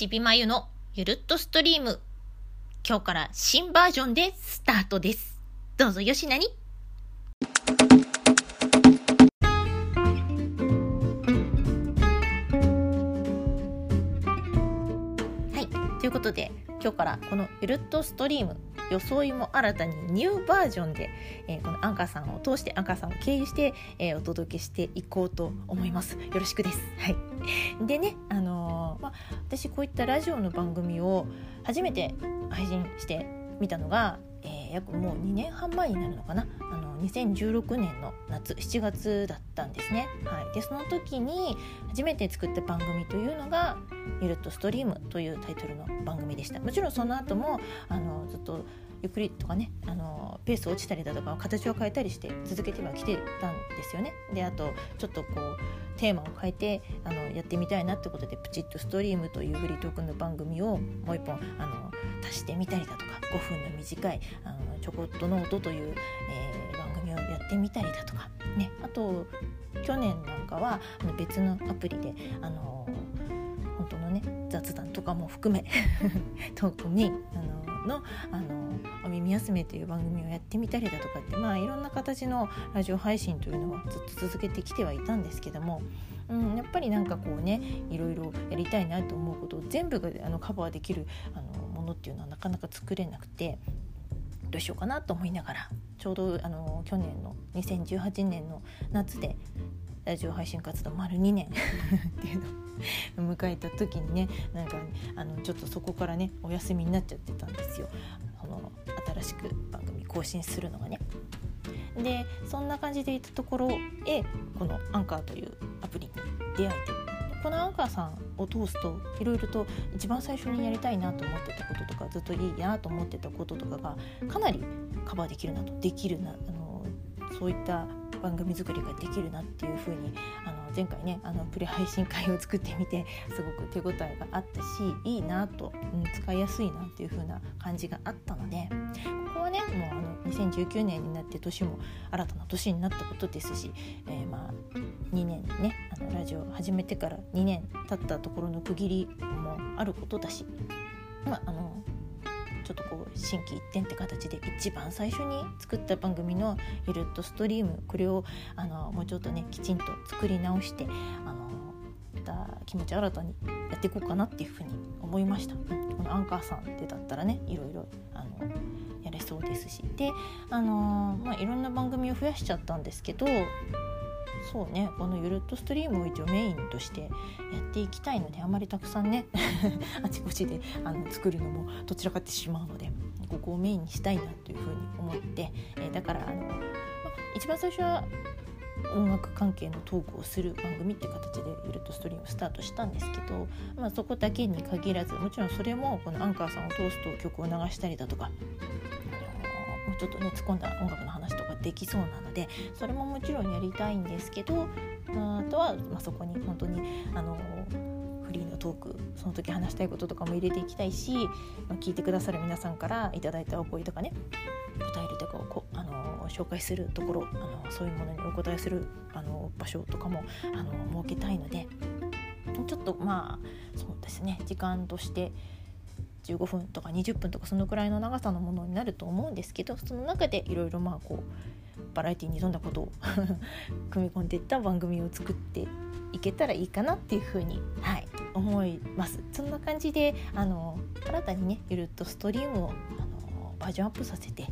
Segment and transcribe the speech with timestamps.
[0.00, 2.00] ちびまゆのゆるっとストリーム。
[2.88, 5.38] 今日から新バージョンでスタートです。
[5.76, 6.46] どうぞよしなに。
[15.52, 15.68] はい。
[16.00, 18.56] ということで、今日からこのゆるっとストリーム、
[18.90, 21.10] 装いも新たにニューバージョンで、
[21.46, 26.14] えーこのアンカーさんを通して、アンカーさんを経由して、えーお届けしていこうと思います。
[26.14, 26.78] よろしくです。
[27.00, 27.86] はい。
[27.86, 28.69] でね、あのー
[29.00, 29.12] まあ、
[29.48, 31.26] 私こういったラジオの番組を
[31.64, 32.14] 初めて
[32.48, 33.26] 配信して
[33.60, 40.06] みたのが、えー約もう2年半前になるのかなあの2016年の夏7月だったんですね。
[40.24, 41.56] はい、でその時に
[41.88, 43.76] 初めて作った番組というのが
[44.22, 46.60] 「ゆるっとストリーム」というタイトルの番組でした。
[46.60, 48.64] もちろんその後もあのずっと
[49.02, 54.12] ゆっくりとかねあのペース落ちたりだとか形を変えたりして続けてはきてたんですよね。
[54.34, 55.58] であとちょっとこう
[55.96, 61.90] テーマを変えてあのやってみたいなってことでプチッと Stream というフリートークの番組をもう一本あの
[62.26, 65.94] 足してみたりだとか5分の短いあのちょこっとノートという、
[66.30, 69.26] えー番組をやってみたりだとかねあと
[69.84, 72.86] 去年なんかはあの別のアプリであの
[73.78, 75.64] 本当のね雑談とかも含め
[76.54, 78.70] トークにあののあの
[79.04, 85.82] お耳休めという番組をやってみたりだとかってまあいろんな形のラジオ配信というのはずっと続けてきてはいたんですけども、
[86.28, 93.58] うん、やっぱりなんかこうねいろいろやりたいなと思うことを全部があのカバーできるあのものっていうのはなかなか作れなくて
[94.50, 99.36] どうしようかなと思いながらちょうどあの去年の2018年の夏で
[100.04, 101.46] ラジオ配信活動丸2年。
[101.46, 102.69] っていうのを
[103.18, 104.78] 迎えた時にねなんか
[105.16, 107.88] あのちょっとそこからねお休みになっちゃってたんですよ
[108.40, 108.72] その
[109.14, 110.98] 新しく番組更新するのがね。
[111.96, 113.70] でそんな感じでいたところ
[114.06, 114.22] へ
[114.58, 116.12] このアンカーというアプリに
[116.56, 117.10] 出会えて
[117.42, 123.96] このアンカーさんを通すといろいろと一番最初にやりたいなと思ってたこととかずっといいなと思ってたこととかが
[124.28, 124.62] かなり
[125.04, 126.84] カバーできるなとできるなあの
[127.38, 127.86] そういった
[128.22, 130.12] 番組作りができるなっていう風に
[130.74, 133.04] 前回ねあのプレ配信会を作ってみて
[133.34, 134.66] すごく手応えがあったし
[135.04, 138.68] いいなと、うん、使いやすいなっていう風な感じがあったので
[139.28, 141.78] ここはねもうあの2019年になって年も
[142.10, 143.72] 新たな年になったことですし、
[144.06, 150.46] えーまあ2年ねあのラジオ始めてから2年経ったところの区切りもあることだし、
[151.24, 151.82] まあ、あの
[152.70, 158.22] ちょっとこう心機一転って形で一番最初に作った番組の「ゆるっとストリーム」これを
[158.54, 160.86] あのもうちょっとねきちんと作り直して
[161.26, 161.50] あの
[162.14, 163.34] また気持ち新たに
[163.72, 164.70] やっていこうかなっていうふうに
[165.02, 165.56] 思いました。
[165.56, 168.48] このアンカーさんでだったらねいろいろあの
[169.02, 170.12] やれそうですしで
[170.48, 173.26] あのまあいろんな番組を増やしちゃったんですけど
[174.52, 177.10] そうねこのゆるっとストリームを一応メインとしてやっ
[177.72, 179.26] ていきたいのであまりたくさんね
[180.02, 182.90] あちこちであの作るのもどちらかってしまうので
[183.28, 186.80] ここをメインにしたいなというふうに思って、えーだからあの、まあ
[187.34, 188.04] 一番最初は
[188.94, 193.46] 音楽関係のトークをする番組っていう形でゆるっとストリームスタートしたんですけど、
[193.76, 198.30] まあ、そこだけに限らずもちろんそれもこのアンカーさんを通すと曲を流したりだとか、
[199.86, 204.66] もうちょっとね突っ込んだ音楽の話とできそうなのでそれももちろんやりたいんですけど
[205.08, 207.36] あとは、まあ、そこに本当にあの
[208.26, 211.12] フリーのトークその時話したいこととかも入れていきたいし、
[211.68, 214.12] まあ、聞いてくださる皆さんからいただいたお声とかね
[214.76, 220.22] お便りとかをこあの紹介するところあのそういうものにお答えするあの場所とかも
[220.54, 221.66] あの設けたいので
[222.66, 225.32] ちょっとまあそうですね時間として
[226.36, 232.92] 15分とか20分とかそのくらいの長さのものになると思うんですけどその中でいろいろまあこうバラエティーに富んだことを
[233.90, 235.66] 組み込んでいった番組を作って
[236.12, 239.20] いけたらいいかなっていうふうに、はい、思います。
[239.32, 243.02] そんな感じであの新たにねゆるっとストリームをあ
[243.32, 244.44] のバージョンアップさせて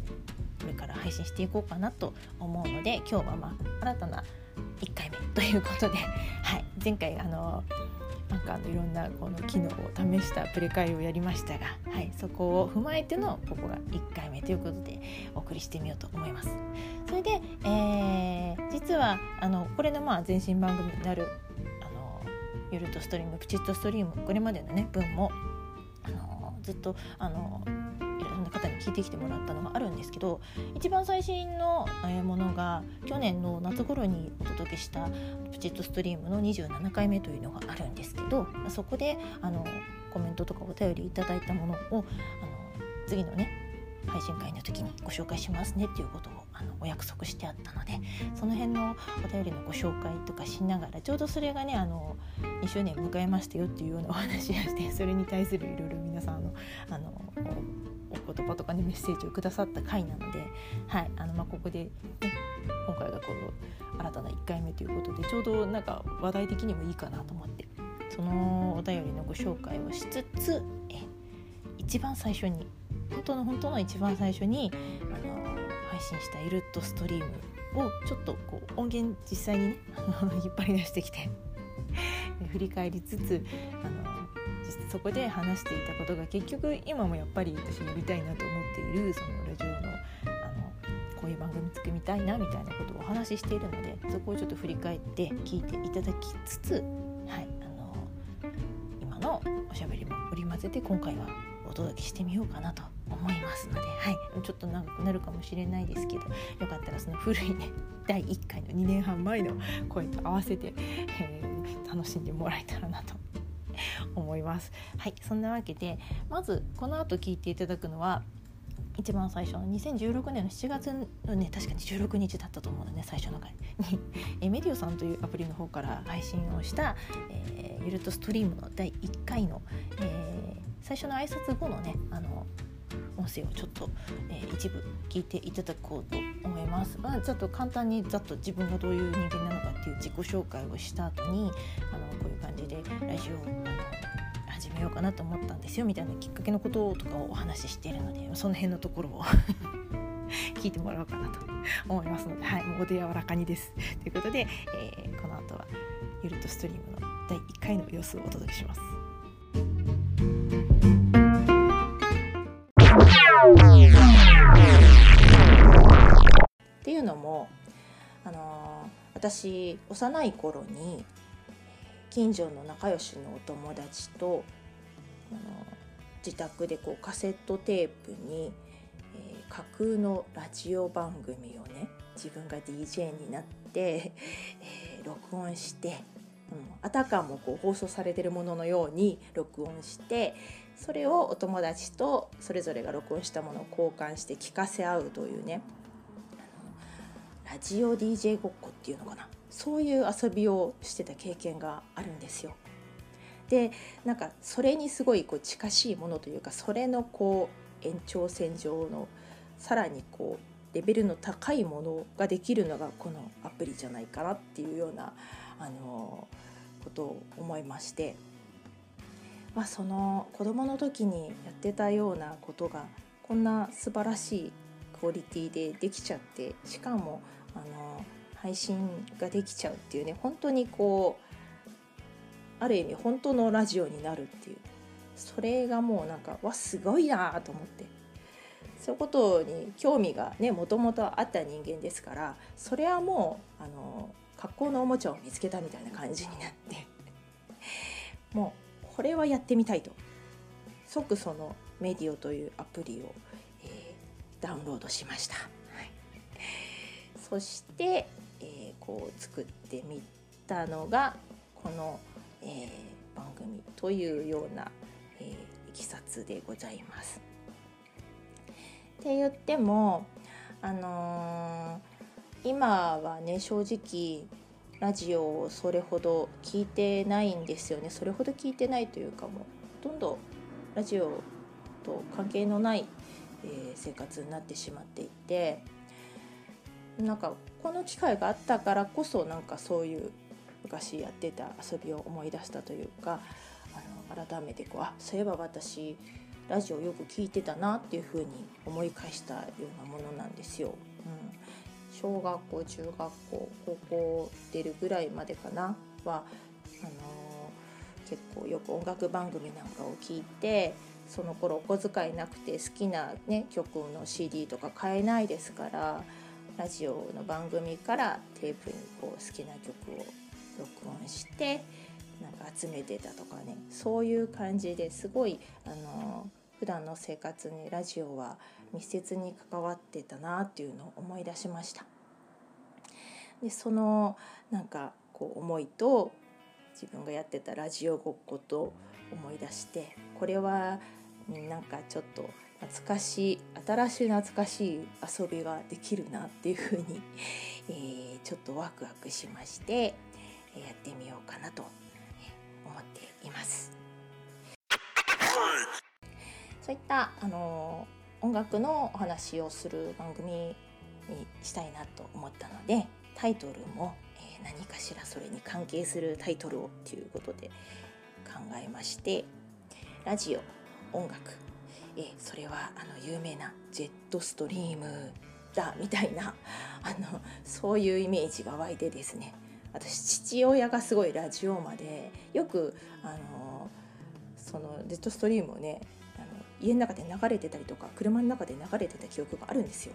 [0.60, 4.24] これから配信していこうかなと思うので今日はまあ新たな
[4.80, 7.64] 1回目ということで、はい、前回あの
[8.28, 15.00] なんかあのいろんなこの機能を試したプレ会をやりましたが、はい、そこを踏まえてのここが1回目ということで
[15.34, 16.48] お送りしてみようと思います。
[17.08, 21.26] それで、えー実はあのこれのまあ前身番組になる
[21.82, 22.22] あの
[22.70, 25.30] ゆるとストリームプチッとストリームこれまでのね分も
[26.04, 27.62] あのずっとあの
[28.48, 30.40] いろんな方に聞いてきてもらったのがあるんですけど
[30.74, 31.86] 一番最新の
[32.24, 35.08] ものが去年の夏頃にお届けした
[35.52, 39.66] プチッとストリームの27回目というのがあるんですけどそこであの
[40.12, 42.04] コメントとかお便りいただいたものをあの
[43.06, 43.68] 次のね
[44.06, 48.00] 配信会の時にご紹介しますねっていうことをあのお約束してあったので
[48.34, 52.16] その辺のお便りのご紹介とかしながらちょうどそれがねあの
[52.62, 56.54] 2周年迎えましたよっていうようなお話をしてそれに対するいろいろ皆さんの
[56.90, 57.12] あの
[58.38, 60.38] 言葉とかにメッセージをくださった回なので、
[60.86, 61.90] はいあのまあ、ここで、ね、
[62.86, 67.66] 今回がこの新たな1回目ということでちょうどなんか話題的にもいいかなと思って
[68.14, 71.02] そのお便りのご紹介をしつつえ
[71.78, 72.66] 一番最初に
[73.10, 74.70] 本当の本当の一番最初に
[75.02, 75.44] あの
[75.90, 77.24] 配信したイルットストリー
[77.74, 79.76] ムをちょっとこう音源実際にね
[80.42, 81.30] 引っ張り出してきて
[82.52, 83.44] 振り返りつつ
[83.84, 84.17] あの
[84.88, 89.88] そこで話していたことが結局今もやっぱり私やりたいなと思っているそのラジオのあの
[91.20, 98.06] こういう番組作りたいなみたいなことをお話ししているのでそこをちょっと振り返って聞いていただきつつ、はい、あの
[99.02, 101.26] 今のおしゃべりも織り交ぜて今回は
[101.68, 107.70] お届けしてみようかなと思いますので、はい、ちょっと長くなるかもしれないですけどよかったらその古いね
[108.06, 109.52] 第1回の2年半前の
[109.88, 110.72] 声と合わせて、
[111.20, 113.14] えー、楽しんでもらえたらなと
[114.14, 114.72] 思います。
[114.96, 115.98] はいそんなわけで
[116.28, 118.22] まずこの後聞いていただくのは
[118.98, 120.92] 一番最初の2016年の7月
[121.24, 123.98] のね確かに16日だったと思うのね最初の回に
[124.40, 126.96] えメディオさんというアプリの方から配信をした、
[127.30, 129.62] えー、ゆるとストリームの第1回の、
[130.00, 132.44] えー、最初の挨拶後のねあの
[133.28, 133.90] 声をちょっと、
[134.30, 136.98] えー、一部聞いていただこうと思います。
[137.00, 141.50] まあ、ちょっと簡単にざっと自分がどういう人間なのかっていう自己紹介をした後に
[141.92, 143.98] あのこういう感じでラジオを
[144.48, 149.24] 始めようかなと思ったんですよみたいなきっかけのこととかをお話ししているのでその辺のところを
[150.56, 151.40] 聞いてもらおうかなと
[151.88, 153.72] 思いますので、はい、もうお手柔らかにです。
[154.02, 154.46] ということで、
[154.76, 155.66] えー、この後は
[156.22, 158.97] ゆるとストリームの第1回の様子をお届けします。
[166.80, 167.48] っていうのも、
[168.24, 171.04] あの、私幼い頃に
[172.10, 174.44] 近所の仲良しのお友達と
[175.30, 175.40] あの
[176.24, 178.52] 自宅でこうカセットテープに、
[179.14, 183.42] えー、架空のラジオ番組をね自分が DJ になっ
[183.72, 184.12] て、
[184.60, 185.94] えー、録音して、うん、
[186.82, 190.34] あたかもこう放送されてるもののように録音して
[190.78, 195.60] それをお友達とそれぞれが録音したものを交換して聞かせ合うというね。
[197.50, 199.28] ラジオ DJ ごっこっていうのかな。
[199.50, 202.54] そういう遊びをしてた経験があるんですよ。
[203.48, 203.72] で
[204.04, 207.48] なんかそれにすごいこう近しいものというかそれのこ
[207.82, 209.08] う延長線上の
[209.56, 215.14] さらにこうレベルの高いものができるのがこのアプリじゃないかなっていうような
[215.58, 216.28] あの
[216.84, 218.16] ことを思いまして、
[219.54, 222.84] まあ、その子どもの時にやってたようなことが
[223.22, 224.52] こんな素晴らしい
[224.98, 227.20] クオリティでできちゃってしかも
[227.54, 228.04] あの
[228.36, 231.34] 配信ができちゃうっていうね本当にこう
[232.60, 234.56] ある意味本当のラジオになるっていう。
[235.18, 237.84] それがもうなんかわすごいなと思って。
[238.80, 246.86] そういうことに興味がねもともとあった人間ですからそれはもうあの格好のおもちゃを見つけたみたいな感じになって。
[248.32, 248.67] もう
[248.98, 249.92] これはやってみたいと
[250.88, 253.14] 即そのメディオというアプリを、
[253.62, 255.36] えー、ダウンロードしました。
[255.36, 255.90] はい、
[257.16, 258.08] そして
[258.40, 260.02] えー、こう作ってみ
[260.48, 261.14] たのが
[261.54, 262.00] この、
[262.42, 264.68] えー、番組というような、
[265.20, 267.20] えー、いきさつでございます。
[269.00, 270.06] って言っても、
[270.60, 274.24] あのー、今はね正直
[274.80, 279.32] ラジオをそれほど聞いてないんですよねそれほど聞いてないというかもう
[279.82, 280.18] ほとんど
[280.74, 281.22] ラジオ
[281.84, 282.84] と関係のない、
[283.44, 285.62] えー、生活になってしまっていて
[286.98, 290.10] なんかこの機会があったからこそなんかそういう
[290.62, 293.20] 昔やってた遊びを思い出したというか
[293.74, 295.96] あの改めてこうあそういえば私
[296.48, 298.26] ラジオよく聞いてたなっていうふうに
[298.64, 300.68] 思い返したようなものなんですよ。
[300.68, 301.38] うん、
[302.00, 305.76] 小学校中学校高校出るぐらいまでかな？
[306.04, 306.22] は
[306.82, 310.74] あのー、結構よく音楽番組なんかを聞いて
[311.08, 316.04] その頃お小遣いなくて好きな、ね、曲の CD とか買えないですから
[316.56, 320.04] ラジオの番組からテープにこう好きな曲を
[320.58, 321.64] 録音して
[322.20, 323.56] なんか集めてたとかね。
[323.70, 326.28] そういう感じですごいあの
[326.58, 328.36] 普段の生活にラジオは
[328.72, 331.84] 密接に関わってたなっていうのを思い出しました。
[333.42, 334.16] でその
[334.50, 336.12] なんかこう思いと
[336.72, 338.72] 自分がやってたラジオごっこと
[339.12, 340.80] 思い出してこれは
[341.28, 342.28] なんかちょっと
[342.60, 344.88] 懐かしい新しい懐かしい
[345.20, 347.00] 遊びができるなっていうふうに、
[347.68, 349.92] えー、ちょっとワクワクしまして、や
[350.72, 351.62] ってみようかなと
[352.64, 353.87] 思っています。
[356.68, 357.88] そういったあの
[358.20, 360.54] 音楽のお話をする番組に
[361.42, 363.94] したいなと思ったのでタイトルも、
[364.42, 367.48] えー、何かしらそれに関係するタイトルをっていうことで
[368.26, 369.24] 考えまして
[370.04, 370.40] ラジオ
[370.92, 371.18] 音楽
[371.96, 375.14] えそれはあの有名なジェットストリーム
[375.54, 376.34] だみたいな
[376.84, 379.32] あのそういうイメージが湧いてですね。
[379.72, 383.70] 私父親がすごいラジオまでよくあの
[384.36, 385.80] そのジェットストリームをね
[386.60, 389.94] 家の中で流れてたりとか車の中で流れてた記憶があるんですよ。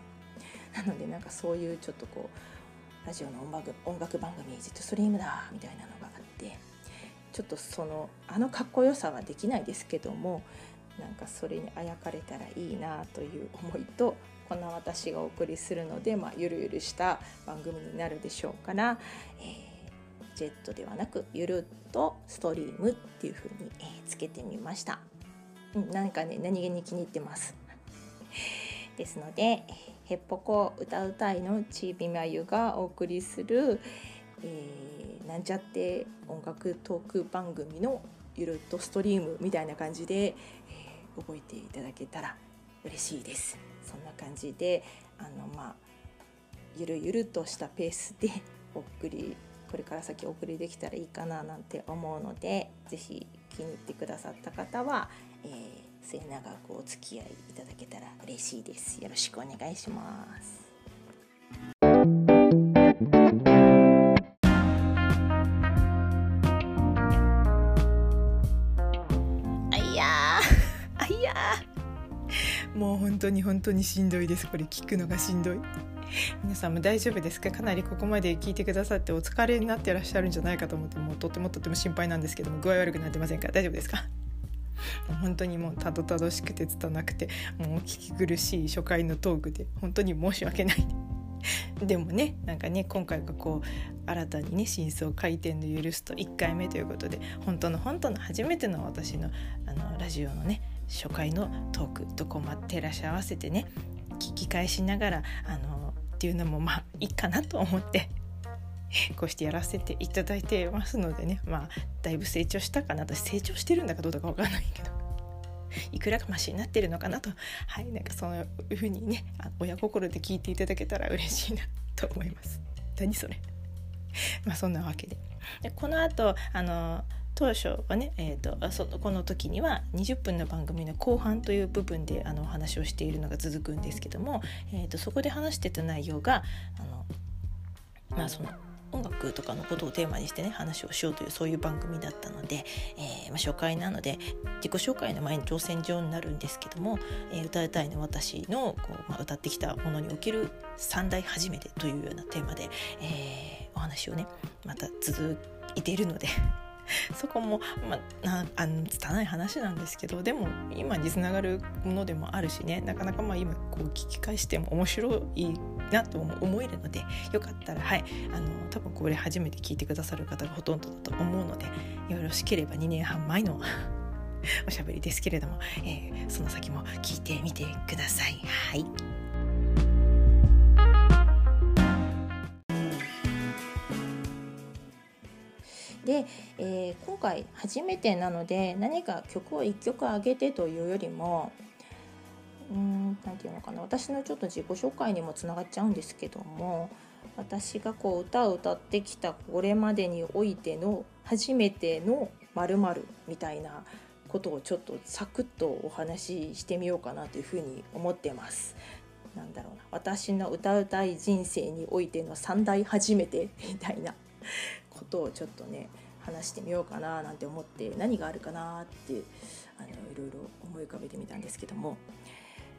[0.75, 3.41] なのでなんかそういうちょっとこうラジオの
[3.85, 6.57] 音楽番組「ジェットストリームだ」みたいなのがあって
[7.31, 10.41] ちょっとそのあのかっこよさはできないですけども
[10.99, 14.15] なんかそれにあやかれたらいいなという思いと
[14.47, 18.99] こんな私がお送りするので、まあ、ゆるゆるした番組になるでしょうから、
[19.39, 24.99] えー、ジェットではなくゆるっとストリームっていう風に、えー、つけてみました、
[25.91, 27.55] なんかね何気に気に入ってます。
[28.97, 29.63] ですので
[30.05, 33.79] 「へっぽこ歌うたい」のちーびまゆがお送りする、
[34.43, 38.01] えー、なんちゃって音楽トーク番組の
[38.35, 40.35] ゆるっとストリームみたいな感じで、
[41.15, 42.35] 覚えていただけたら
[42.83, 43.57] 嬉しいです。
[43.83, 44.83] そんな感じで
[45.19, 45.75] あのまあ
[46.77, 48.29] ゆるゆるとしたペースで
[48.73, 49.35] お送り
[49.69, 55.09] これから先お送りできたらいいかななんて思うので是非気に入ってくださった方は、
[55.43, 55.51] えー、
[56.01, 56.25] 末永
[56.67, 59.01] くお付き合いいただけたら嬉しいです。
[59.03, 60.63] よろしくお願いします。
[72.75, 74.47] もう本当に本当にしんどいです。
[74.47, 75.59] これ聞くのがしんどい。
[76.43, 77.51] 皆さんも大丈夫ですか？
[77.51, 83.49] かなりここまで聞いてくださってお疲れになってらっしゃるんじゃないかと思ってもうとてもとても心配なんですけども具合悪くなってませんか？
[83.49, 84.05] 大丈夫ですか？
[85.21, 90.87] 本当にもうたどたどしくて拙くてもう聞き苦しい初回のトークで本当に申し訳ない。
[91.85, 99.29] でもねなんかね今回がこう新たにね真相回転の許すと1回目ということで本当の本当の初めての私の
[99.65, 103.65] あのラジオのね初回のトークどこまで照らし合わせてね
[104.19, 108.09] 聞き返しながらあのっていうのもまあいいかなと思って。
[109.17, 111.41] こうしてやらせていただいてますのでね。
[111.45, 111.69] まあ
[112.01, 113.03] だいぶ成長したかな。
[113.03, 114.91] 私成長してるんだかどうだか分かんないけど。
[115.91, 117.31] いくらかマシになってるのかなと。
[117.67, 119.25] はいなんかそういうふうにね
[119.59, 121.63] 親心で聞いていただけたら嬉しいな
[121.95, 122.61] と思います。
[122.99, 123.39] 何それ。
[124.45, 125.17] まあそんなわけで。
[125.61, 127.03] でこの後あの
[127.35, 136.43] 当初はね、えーと、そこの時には20分の番組の後半という部分であのお話をしているのが続くんですけども、えーと、そこで話してた内容が
[136.79, 137.05] あの
[138.15, 138.49] まあその
[138.93, 142.65] 音楽とかのことをテーマにしてね話をしようというそういう番組だったので、
[142.97, 144.19] えー、まあ、初回なので
[144.57, 146.99] 自己紹介の前に挑戦状になるんですけども
[147.33, 152.69] 「えー、歌いたいの私のこう、まあ、歌ってきたものにおける三大初めて」というようなテーマで、
[153.01, 154.27] えー、お話をね
[154.65, 155.37] また続
[155.75, 156.27] いているので
[157.15, 157.59] そこも、
[157.89, 165.53] まあ、あの拙い話なんですけどでも今につながるものでもあるしねなかなかまあ今こう聞き返しても面白い
[165.91, 171.65] なと思えるのでよかったらはいあの多分これ初めて聞いてくださる方がほとんどだと思うので
[172.09, 173.59] よろしければ2年半前の
[174.67, 178.39] おしゃべりですけれども、えー、その先も聞いてみてください。
[178.71, 179.12] はい
[186.13, 186.25] で、
[186.59, 191.51] えー、今回初めてなので何か曲を1曲上げてというよりも
[192.69, 196.91] うん何て言うのかな私のちょっと自己紹介にもつながっちゃうんですけども
[197.35, 203.83] 私がこう歌を歌ってきたこれまでにおいての初めての〇〇みたいな
[204.27, 208.75] ことをちょっとサクッとお話ししてみようかなというふうに思ってます。
[209.35, 214.13] なんだろうな私の歌うたい人生においての三大初めてみたいな
[214.91, 215.89] ことをちょっとね
[216.25, 219.21] 話してみようかななんて思って何があるかなって
[219.77, 221.97] あのいろいろ思い浮かべてみたんですけども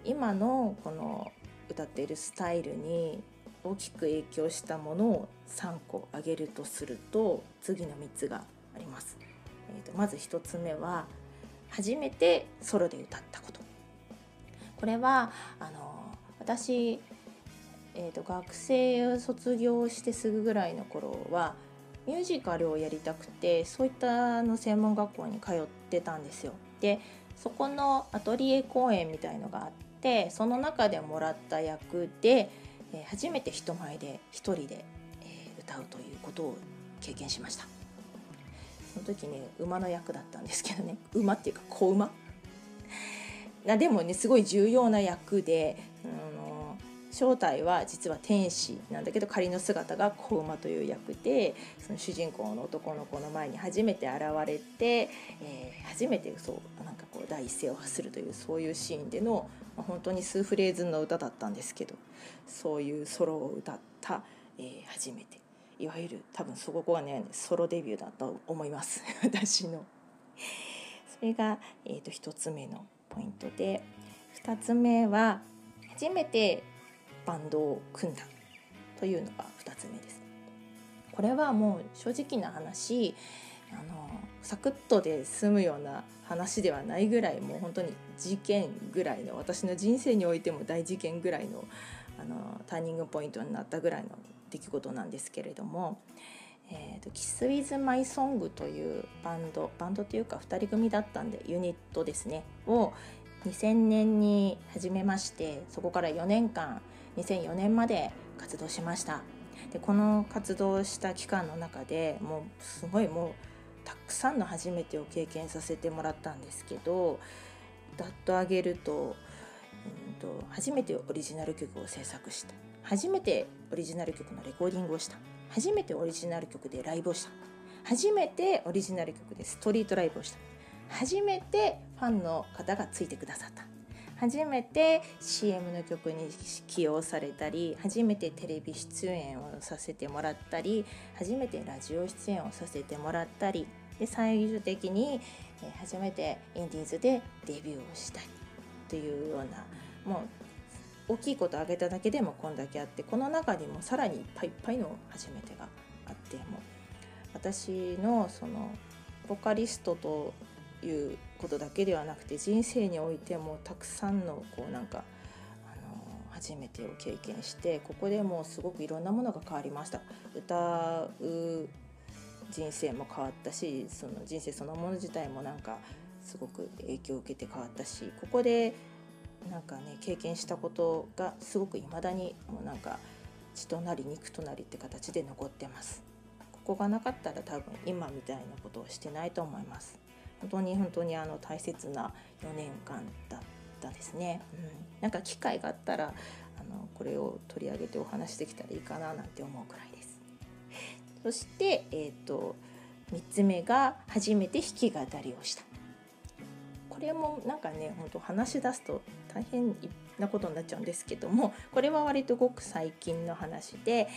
[0.05, 1.31] 今のこの
[1.71, 3.23] 歌っているスタイルに
[3.63, 9.17] 大きく影響したものを3個挙げるとすると次の3つがあります。
[9.71, 11.07] えーと、まず1つ目は
[11.71, 13.61] 初めてソロで歌ったこと。
[14.77, 17.01] これはあの私、
[17.95, 21.55] えーと学生を卒業してすぐぐらいの頃は
[22.07, 26.53] ミュージカルをやりたくてそういったの専門学校に通ってたんですよ。
[26.81, 27.01] で
[27.37, 29.71] そこのアトリエ公演みたいのがあっ
[30.01, 32.51] てその中でもらった役で、
[32.93, 34.85] えー、初めて人前で一人で、
[35.23, 36.57] えー、歌うということを
[37.01, 37.67] 経験しました。
[38.93, 40.97] その時ね馬の役だったんですけどね。
[41.15, 42.11] 馬っていうか子馬。
[43.65, 46.09] でもねすごい重要な役で、う
[46.41, 46.44] ん
[47.15, 55.09] 正体は実は天使なんだけど仮の姿が子馬という役でその主人公の男の子の前に初めて現れて、
[55.41, 61.95] えー、初めてそうなんかこう第一声を発するというそういうシーンでの、まあ、本当に数フレーズの歌だったんですけど
[62.49, 64.21] そういうソロを歌った、
[64.59, 65.39] えー、初めて
[65.79, 69.85] いわゆる多分そこがねソロデビューだと思います 私の。
[71.17, 73.85] それが、えーと、と1つ目のポイントで
[74.43, 75.43] 2つ目は
[75.93, 76.65] 初めて
[77.27, 78.23] バンドを組んだ
[78.99, 80.23] というのが2つ目です。
[81.13, 83.15] これはもう正直な話
[83.73, 84.11] あの
[84.43, 91.65] サクッとで済むような話ではないぐらいもう本当に事件ぐらいの私の人生においても大事件ぐらいの
[92.19, 94.11] あのターニングポイントになったぐらいの
[94.51, 95.99] 出来事なんですけれども
[96.71, 102.93] 「えーと、キス・ウィズ・マイ・ソング」というバンドバンドというか2人組だったんでユニットですねを
[103.47, 106.81] 2000年に始めましてそこから4年間
[107.17, 109.23] 2004年まで活動しました。
[109.73, 113.33] でこの活動した期間の中でもうすごいもう
[113.85, 117.19] たくさんの初めてを経験させてもらったんですけど
[117.97, 122.55] だっと挙げると,、うんと、初めてオリジナル曲を制作した。
[122.83, 125.17] 初めてオリジナル曲のレコーディングをした。
[125.51, 127.31] 初めてオリジナル曲でライブをした。
[127.85, 130.39] 初めてオリジナル曲でストリートライブをした。
[130.91, 133.74] 初めてファンの方がついてくださった。
[134.17, 136.29] 初めて CM の曲に
[136.67, 140.85] 起用されたり初めてテレビ出演をさせてもらったり
[141.17, 143.67] 初めてラジオ出演をさせてもらったり
[143.99, 145.21] で最終的に
[145.81, 148.27] 初めてインディーズでデビューをしたり
[148.89, 149.65] というような
[150.05, 150.23] も
[151.09, 155.69] う大きいこと挙げただけでもこんだけあってこの中にもさらにいっぱいいっぱいの初めてが
[156.07, 156.61] あっても
[157.35, 158.71] 私のその
[159.29, 160.33] ボカリストと
[160.85, 165.05] いうことだけではなくて人生においてもたくさんのこうなんか
[165.67, 170.01] あの初めてを経験してここでもうすごくいろんなものが変わりました。
[170.35, 171.69] 歌う
[172.51, 175.79] 人生も変わったしその人生そのもの自体もなんか
[176.23, 178.75] すごく影響を受けて変わったしここで
[179.51, 182.99] なんかね経験したことがすごくいまだにもうなんか
[183.55, 186.03] 血となり肉となりって形で残ってます。
[186.53, 190.01] ここがなかったら多分今みたいなことをしてないと思います。
[190.45, 193.41] 本当に本当にあの大切な4年間だっ
[193.81, 194.43] たですね。
[194.53, 194.69] うん、
[195.01, 200.21] なんか機会があったらあのこれを取り上げてお話できたらいいかななんて思うくらいです。
[201.23, 202.55] そして、えーと、
[203.13, 205.63] 3つ目が初めて弾き語りをした。
[206.91, 209.03] これもなんかね本当話し出すと
[209.33, 209.75] 大変
[210.19, 214.09] なことになっちゃうんですけどもこれは割とごく最近の話で、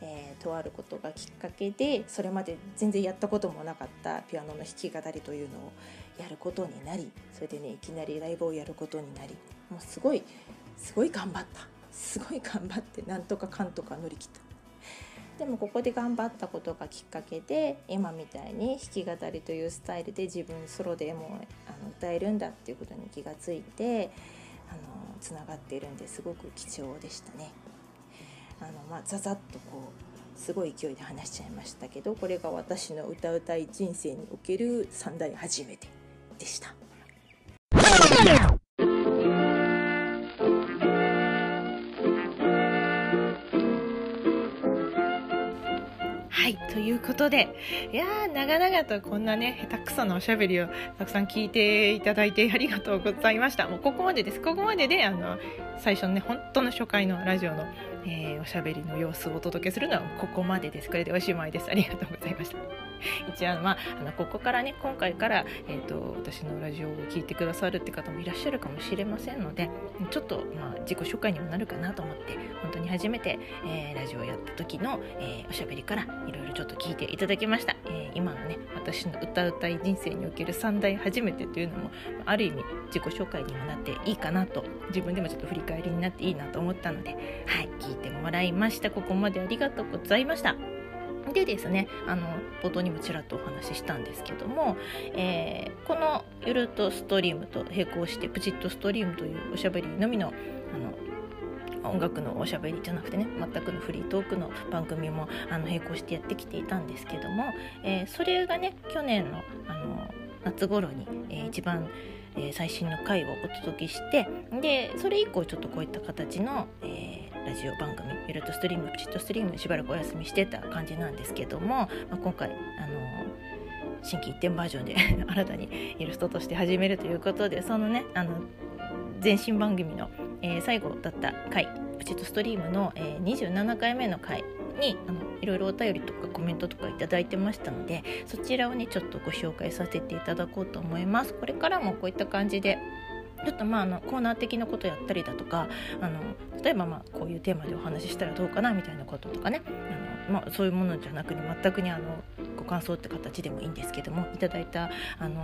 [0.00, 5.72] えー、とあることがきっかけでそれまで全然やったこともなかったピアノの弾き語りというのを
[6.18, 9.34] やることになりそれでねいきなりライブをやることになり
[9.70, 10.22] もうすごい
[10.76, 11.76] すごい頑張った。
[11.96, 14.40] すごい頑張ってなんとかかんとか乗り切った。
[15.38, 24.10] でもここで頑張ったことがきっかけで今みたいに弾き語りというスタイルで自分ソロでもあの歌えるんだっていうことに気がついて
[24.70, 24.80] あの
[25.20, 27.50] つながっているんですごく貴重でしたね。
[28.60, 29.92] あのまあ、ザザッとこ
[30.34, 35.88] うすごい勢いで話しちゃいましたけどこれが私の歌うたい人生における三大初めて
[36.38, 36.74] でした。
[46.96, 47.54] いうことで、
[47.92, 53.68] いやー、長々とこんなね、下手くそなおしゃべりをたくさん聞いていただいてありがとうございました。
[53.68, 54.40] もうここまでです。
[54.40, 55.38] ここまでで、あの、
[55.78, 57.66] 最初のね、本当の初回のラジオの、
[58.06, 60.88] えー、おしゃべりの様子をお届けするのはここまでです。
[60.88, 61.68] これでおしまいです。
[61.70, 62.85] ありがとうございました。
[63.28, 69.70] 一応、まあ、あのここからね、今回から、えーと、私のラジオを聴いてくださるって方もいらっしゃるかもしれませんので、
[70.10, 77.76] ちょっと、まあ、自己紹介にもなるかなと思って、本当に初めて、えー、ラジオをやった時の、えー、おしゃべりからいろいろちょっと聞いていただきました。
[77.86, 81.90] えー、今のね、私の歌うたい人生における三大初めてというのも、
[82.24, 87.10] ある意味自己紹介にもなっていいかなと、自分でもちょっと振り返りになっていいなと思ったので、
[87.46, 88.90] はい、聞いてもらいました。
[88.90, 90.75] ここまでありがとうございました。
[91.36, 92.26] でですねあの
[92.62, 94.78] 冒頭にもちらっとお話ししたんですけども、
[95.14, 100.32] えー、このゆるっとストリームと並行してプチッとストリームというおしゃべりのみの
[100.74, 100.94] あの
[101.90, 107.44] 音楽のおしゃべりじゃなくてね全くのフリートークの番組もあの並行してやってきていたんですけども、
[107.84, 110.10] えー、それがね去年のあの
[110.44, 111.88] 夏頃に、えー、一番、
[112.36, 114.28] え、最新の回をお届けして
[114.62, 117.05] でそれ以降ちょっとこういった形の、えー、
[117.46, 122.96] ラジオ番組「ゆるとストリームプチッとストリーム」しばらくお休みしてた感じなんですけども、まあ、今回あの
[124.02, 128.42] 新規一点バージョンで 新たにイラストとして始めるということでそのねあの
[129.22, 130.10] 前身番組の、
[130.42, 134.42] えー、最後だった回プチッとストリームの、えー、27回目の回
[134.80, 141.32] にあのいろいろお便りとかコメントとか頂いてましたのでそちらをねちょっとご紹介させていただこうと思います。
[141.32, 142.78] これからもこういった感じで
[143.46, 145.68] ちょっとまああのコーナー的なことやったりだとか
[146.00, 146.18] あの
[146.64, 149.62] 例えばまあこういうテーマでお話ししたらどうかなみたいなこととかね。
[150.26, 152.24] あの、まあ、そういうものじゃなくに全くにあの
[152.56, 155.40] ご感想って形でもいいんですけどもいただいたあの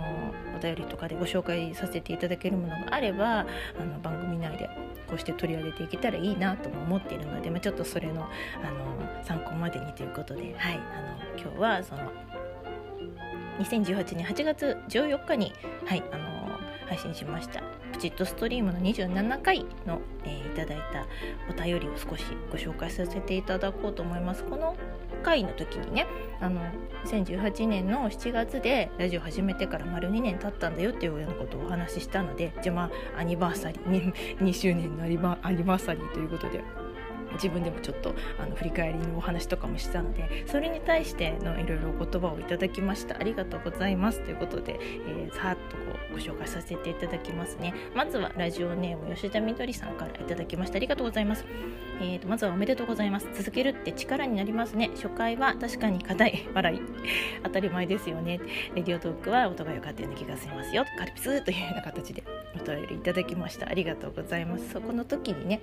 [0.57, 3.45] お便りとかでご紹介させていただけるものがあればあ
[3.85, 4.69] の番組内で
[5.07, 12.11] こうして取り上げていけたらいいなとも思っているので、まあ、ちょっとそれのあの参考までにということで、はい、あの今日はその
[13.59, 15.53] 2018年8月14日に、
[15.85, 16.42] はいあの
[16.83, 17.61] 配信しました。
[17.93, 21.07] プチッとストリームの27回の、えー、いただいた
[21.49, 24.43] お便りを少しご紹介させていただこうと思います。
[24.43, 24.75] この
[25.23, 26.05] 回の時にね
[26.39, 26.61] あの
[27.05, 36.61] 2018年の7月でラジオ始めてから丸2年経ったんだよっていうようなことをお話ししたのでじゃあまあアニバーサリー 2, 周年のアニバーサリーということで
[37.33, 43.15] 自分でもちょっとあの振り返りのお話とかもしたのでそれに対してのいろいろお言葉をいただきました。
[43.15, 44.21] ありがとうございます。
[44.21, 47.73] ということで、えー、さーっとこご紹介させていただきますね。
[47.95, 50.77] まずはラジオネーム吉田みどりさんからいただきました。
[50.77, 51.43] ありがとうございます、
[51.99, 53.27] えーと、まずはおめでとうございます。
[53.33, 54.91] 続けるって力になりますね。
[54.95, 56.81] 初回は確かに硬い笑い。
[57.43, 58.39] 当たり前ですよね。
[58.75, 60.85] レディオトークは音が良かったような気がしますよ。
[60.97, 62.23] カルピスというような形で
[62.55, 63.67] お便りいただきました。
[63.67, 64.69] ありがとうございます。
[64.71, 65.61] そこの時にね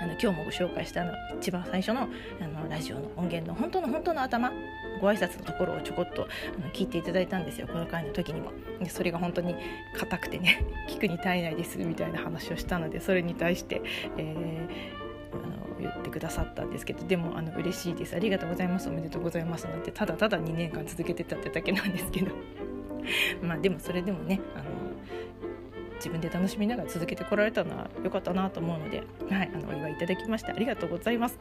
[0.00, 2.08] あの今日もご紹介したの一番最初の
[2.40, 4.52] あのラジオの音源の本当の本当の頭
[5.00, 8.52] ご挨拶のところをちょこっとあの聞いていただいたんですよこの回の時にも。
[8.80, 9.54] でそれが本当に
[9.94, 13.80] 硬くてね 聞くに耐えないですみたいな話をしたのでそれに対して、
[14.18, 18.14] えー、あの言ってくださったんですけどでもあの嬉しいです。
[18.14, 22.32] ありがとうございますおめでとうございますなんてただただ2年間続けてたってだけなんですけど。
[23.42, 24.64] まあでもそれでもねあの
[25.96, 31.38] 自分で楽しみながら続けてこられたのは良かったなと思うので、はい、あのお祝いいただきましてありがとうございます。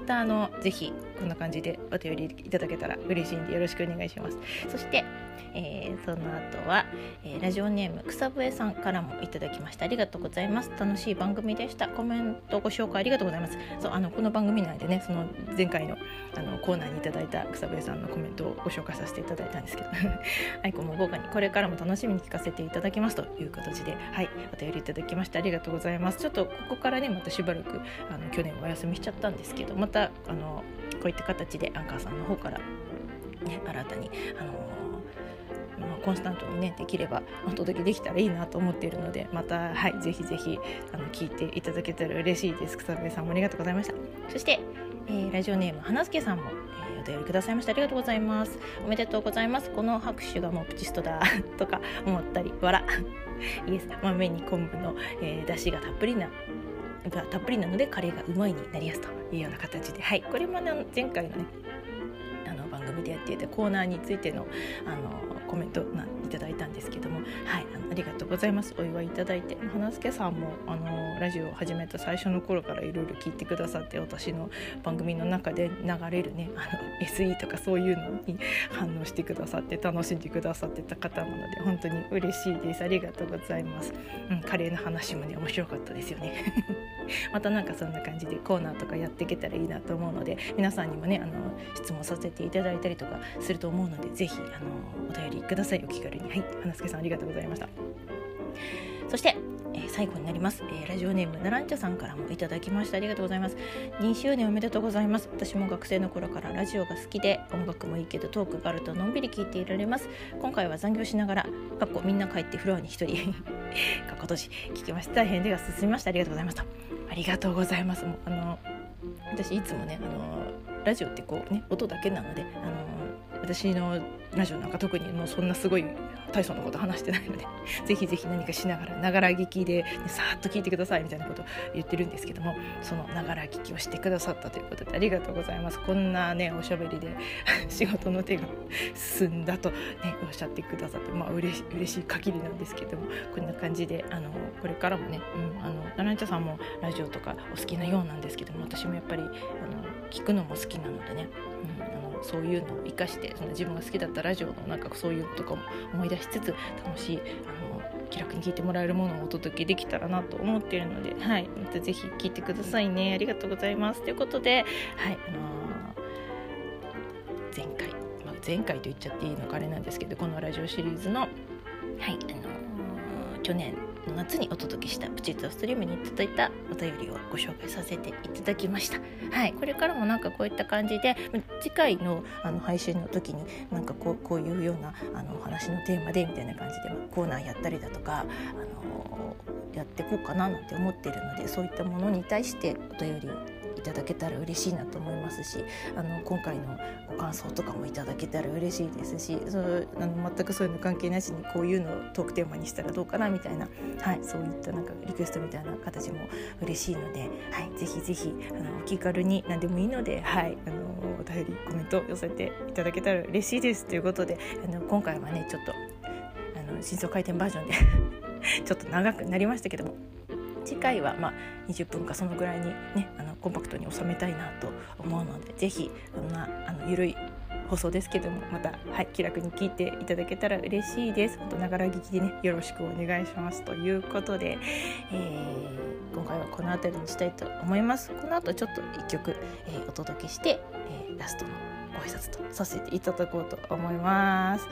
[0.00, 4.38] またあのぜひこんな感じでお便りいただけたら嬉しいんでよろしくお願いします。
[4.68, 5.04] そして
[5.54, 6.86] えー、その後は、
[7.24, 9.84] えー、ラジオネーム草笛さんからもいただきました。
[9.84, 10.70] ありがとうございます。
[10.78, 11.88] 楽しい番組でした。
[11.88, 13.58] コメントご紹介ありがとうございます。
[13.80, 15.96] そうあのこの番組内でねその前回の
[16.36, 19.88] あのコーナーにいただいた草笛さんのコメントをご紹介させていただいたんですけど。
[20.62, 23.16] アイコンも豪華にこれからも楽しみに聞かせていただきます。
[23.16, 26.18] という形ではいお便りいただきましてありがとうございます。
[26.18, 30.62] ちょっとここからねまたしばらくあの去年お休みしちゃったんですけどまたあの
[30.94, 35.00] こういった形でアンカーさんの方からね新たにあのまあ、
[36.06, 40.56] コンスタントにねできればお届けできたらいいなと思っているのでまたはいぜひぜひ
[40.92, 42.78] あの聞いていただけたら嬉しいです。
[42.78, 43.94] 草笛さんもありがとうございました。
[44.30, 44.60] そして、
[45.08, 46.44] えー、ラジオネーム花助さんも、
[46.96, 47.72] えー、お便りくださいました。
[47.72, 48.56] ありがとうございます。
[48.84, 49.70] おめでとうございます。
[49.70, 51.20] この拍手がもうプチストだ
[51.58, 52.84] とか思ったりわら
[53.66, 56.28] イエス豆に昆布の、えー、出汁がたっぷりな
[57.10, 60.00] がたっぷりなのでカレーがうまいになりやすというような形で。
[60.00, 61.65] はいこれも、ね、前回のね
[63.06, 64.46] の番組でやっていたコーナーについての
[64.86, 68.74] あのコメントないただいたんですけども、はい、あのありがとうございます。
[68.78, 69.56] お祝いいただいて。
[69.72, 74.50] 花助さんもあのラジオを始めた最初の頃からいろいろ聞いてくださって私の
[74.82, 78.38] 番組の中で流れるねあの SE とかそういうのに
[78.70, 82.82] 反応してくださって楽しんでくださってた方なので本当に嬉しいです。
[82.82, 83.92] ありがとうございます、
[84.30, 86.52] うん、カレーの話もね面白かったですよね。
[87.32, 91.32] またなんかそんな感じでコーナーとかやっていけたらいいなと思うので皆さんにもねあの
[91.76, 95.84] 質問させていただいたりとかすると思うのでぜひあのお便りりください。
[95.84, 96.28] お気軽に。
[96.28, 96.44] はい。
[96.62, 97.68] 花助さんありがとうございました。
[99.08, 99.36] そして
[99.76, 102.96] えー、最後になります、えー、ラジオネームナランチャさんからもいただきました。
[102.96, 103.56] ありがとうございます。
[104.00, 105.28] 2周年おめでとうございます。
[105.30, 110.08] 私も学生の頃からラジオが好きで音楽もいいけどトークがあるとのんびり聞いていられます。
[110.40, 111.42] 今回は残業しながら
[111.78, 115.16] かっこみんな帰ってフロアに一人かっこ閉じ聞きました。
[115.16, 116.10] 大変でが進みました。
[116.10, 116.64] ありがとうございました。
[117.10, 118.04] ありがとうございます。
[118.04, 118.58] もうあの
[119.32, 120.52] 私いつもねあの
[120.84, 123.05] ラジオってこうね音だけなのであの
[123.40, 124.00] 私の
[124.34, 125.84] ラジオなんか特にもうそんなすごい
[126.32, 127.46] 大層なこと話してないので
[127.86, 131.44] ぜひぜひ何かしながらながら聞きで、ね、さーっと聞いてくださいみたいなことを
[131.74, 135.80] 言ってるんですけどもそのながら聞きをしてくださったということでありがとうございます。
[135.80, 137.08] こんなねおしゃべりで
[137.68, 138.42] 仕事の手が
[138.94, 139.76] 進んだと、ね、
[140.22, 149.30] おっしゃってくださってまあ嬉し嬉しい限りなんですけどもこんな感じであのこれからもね、うん、あのナナンチャさんもラジオとかお好きなようなんですけども私もやっぱりあの
[150.10, 151.28] 聞くのも好きなのでね、
[151.62, 155.62] うん、そういうのを生かしてその自分が好きだったラジオのなんかそういうのとかも
[155.94, 163.14] 思い出しつつ楽しいあの気楽に聞いてもらえるものをお届けできたらなと思っているので、はい、またぜひ聞いてくださいね。
[163.14, 164.02] ありがとうございます。
[164.02, 164.64] ということで、
[164.96, 165.18] はい。
[165.28, 167.88] あのー、前回、
[168.24, 171.30] まあ、前回と言っちゃっていいのかあれなんですけどこのラジオシリーズの、はい。
[172.00, 172.06] あ
[173.34, 173.74] のー、去年
[174.06, 178.98] の夏にお届けしたプチッとストリームに届いたお便りをご紹介させていただきました。
[179.30, 181.16] はい、これからもなんかこういった感じで
[181.60, 189.36] 次回のあの配信の時になんかこうこういうようなあの話のテーマでみたいな感じでコーナーやったりだとか、あの
[189.74, 193.28] やっていこうかななんて思ってるのでそういったものに対してお便り
[193.76, 195.64] いただけたら嬉しいなと思いますし
[195.96, 203.68] あの今回のご感想とかもいただけたら嬉しいですしそのあの全くそういうの関係なしにこういうのをトークテーマにしたらどうかなみたいな、
[204.00, 206.18] はい、そういったなんかリクエストみたいな形も
[206.62, 210.86] 嬉しいので、はい、ぜひぜひあのお気軽に何でもいいので、はい、あの
[211.20, 217.74] お便りコメント寄せていただけたら嬉しいですということであの今回はねちょっとあの真相回転バージョンで
[218.64, 219.94] ちょっと長くなりましたけども
[220.66, 221.32] 次回はまあ
[221.68, 227.16] 20分かそのぐらいにねあのコンパクトに収めたいなと思うので是非こんなあの緩い
[227.68, 231.38] 放送ですけどもまた、はい、気楽に聞いていただけたら嬉しいです。
[231.38, 233.62] 本当ながら聞きでねよろしくお願いします。
[233.62, 234.58] ということで、
[235.12, 238.10] えー、今回はこの辺りにしたいと思います。
[238.10, 241.50] この後ちょっと1曲、えー、お届けして、えー、ラストの
[241.94, 244.68] ご挨拶とさせていただこうと思います。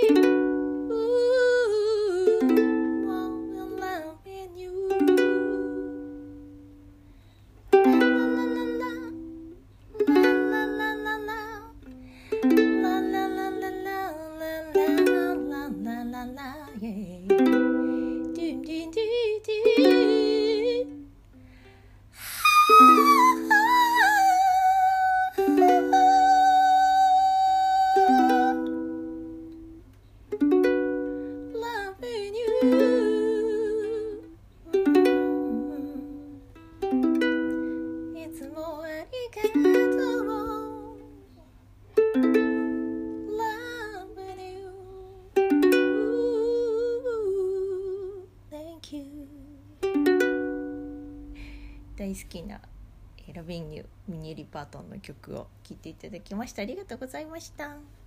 [0.00, 0.41] 大
[54.72, 58.01] トンの曲を聴いていただきましたありがとうございました。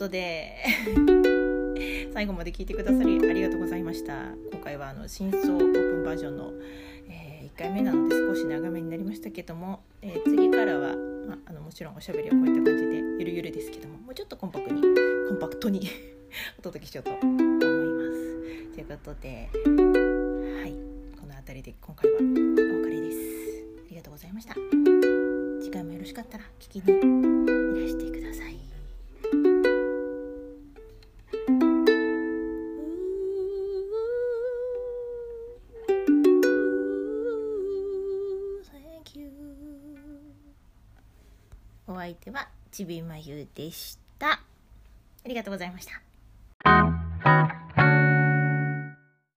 [0.00, 0.56] ことで。
[2.12, 4.34] 最後まで聞いてくださりありがとうございました。
[4.50, 6.52] 今回はあの真相オープンバージョンの、
[7.08, 15.80] えー、1回目なので少し長めになりましたけども、えー、次からは、まあ、あのもちろんおしゃべりはこういった感じでゆるゆるですけどももうちょっとコンパクトにコンパクトに
[16.58, 18.74] お届けしようと思います。
[18.74, 20.72] ということではい。
[21.20, 22.22] この辺りで今回はお
[22.82, 23.18] 別れです。
[23.86, 24.54] ありがとうございました。
[25.60, 28.49] 次回もよろしかったら聞きにいらしてください。
[42.80, 44.30] ちびまゆでした。
[44.30, 44.40] あ
[45.26, 46.09] りがとうございました。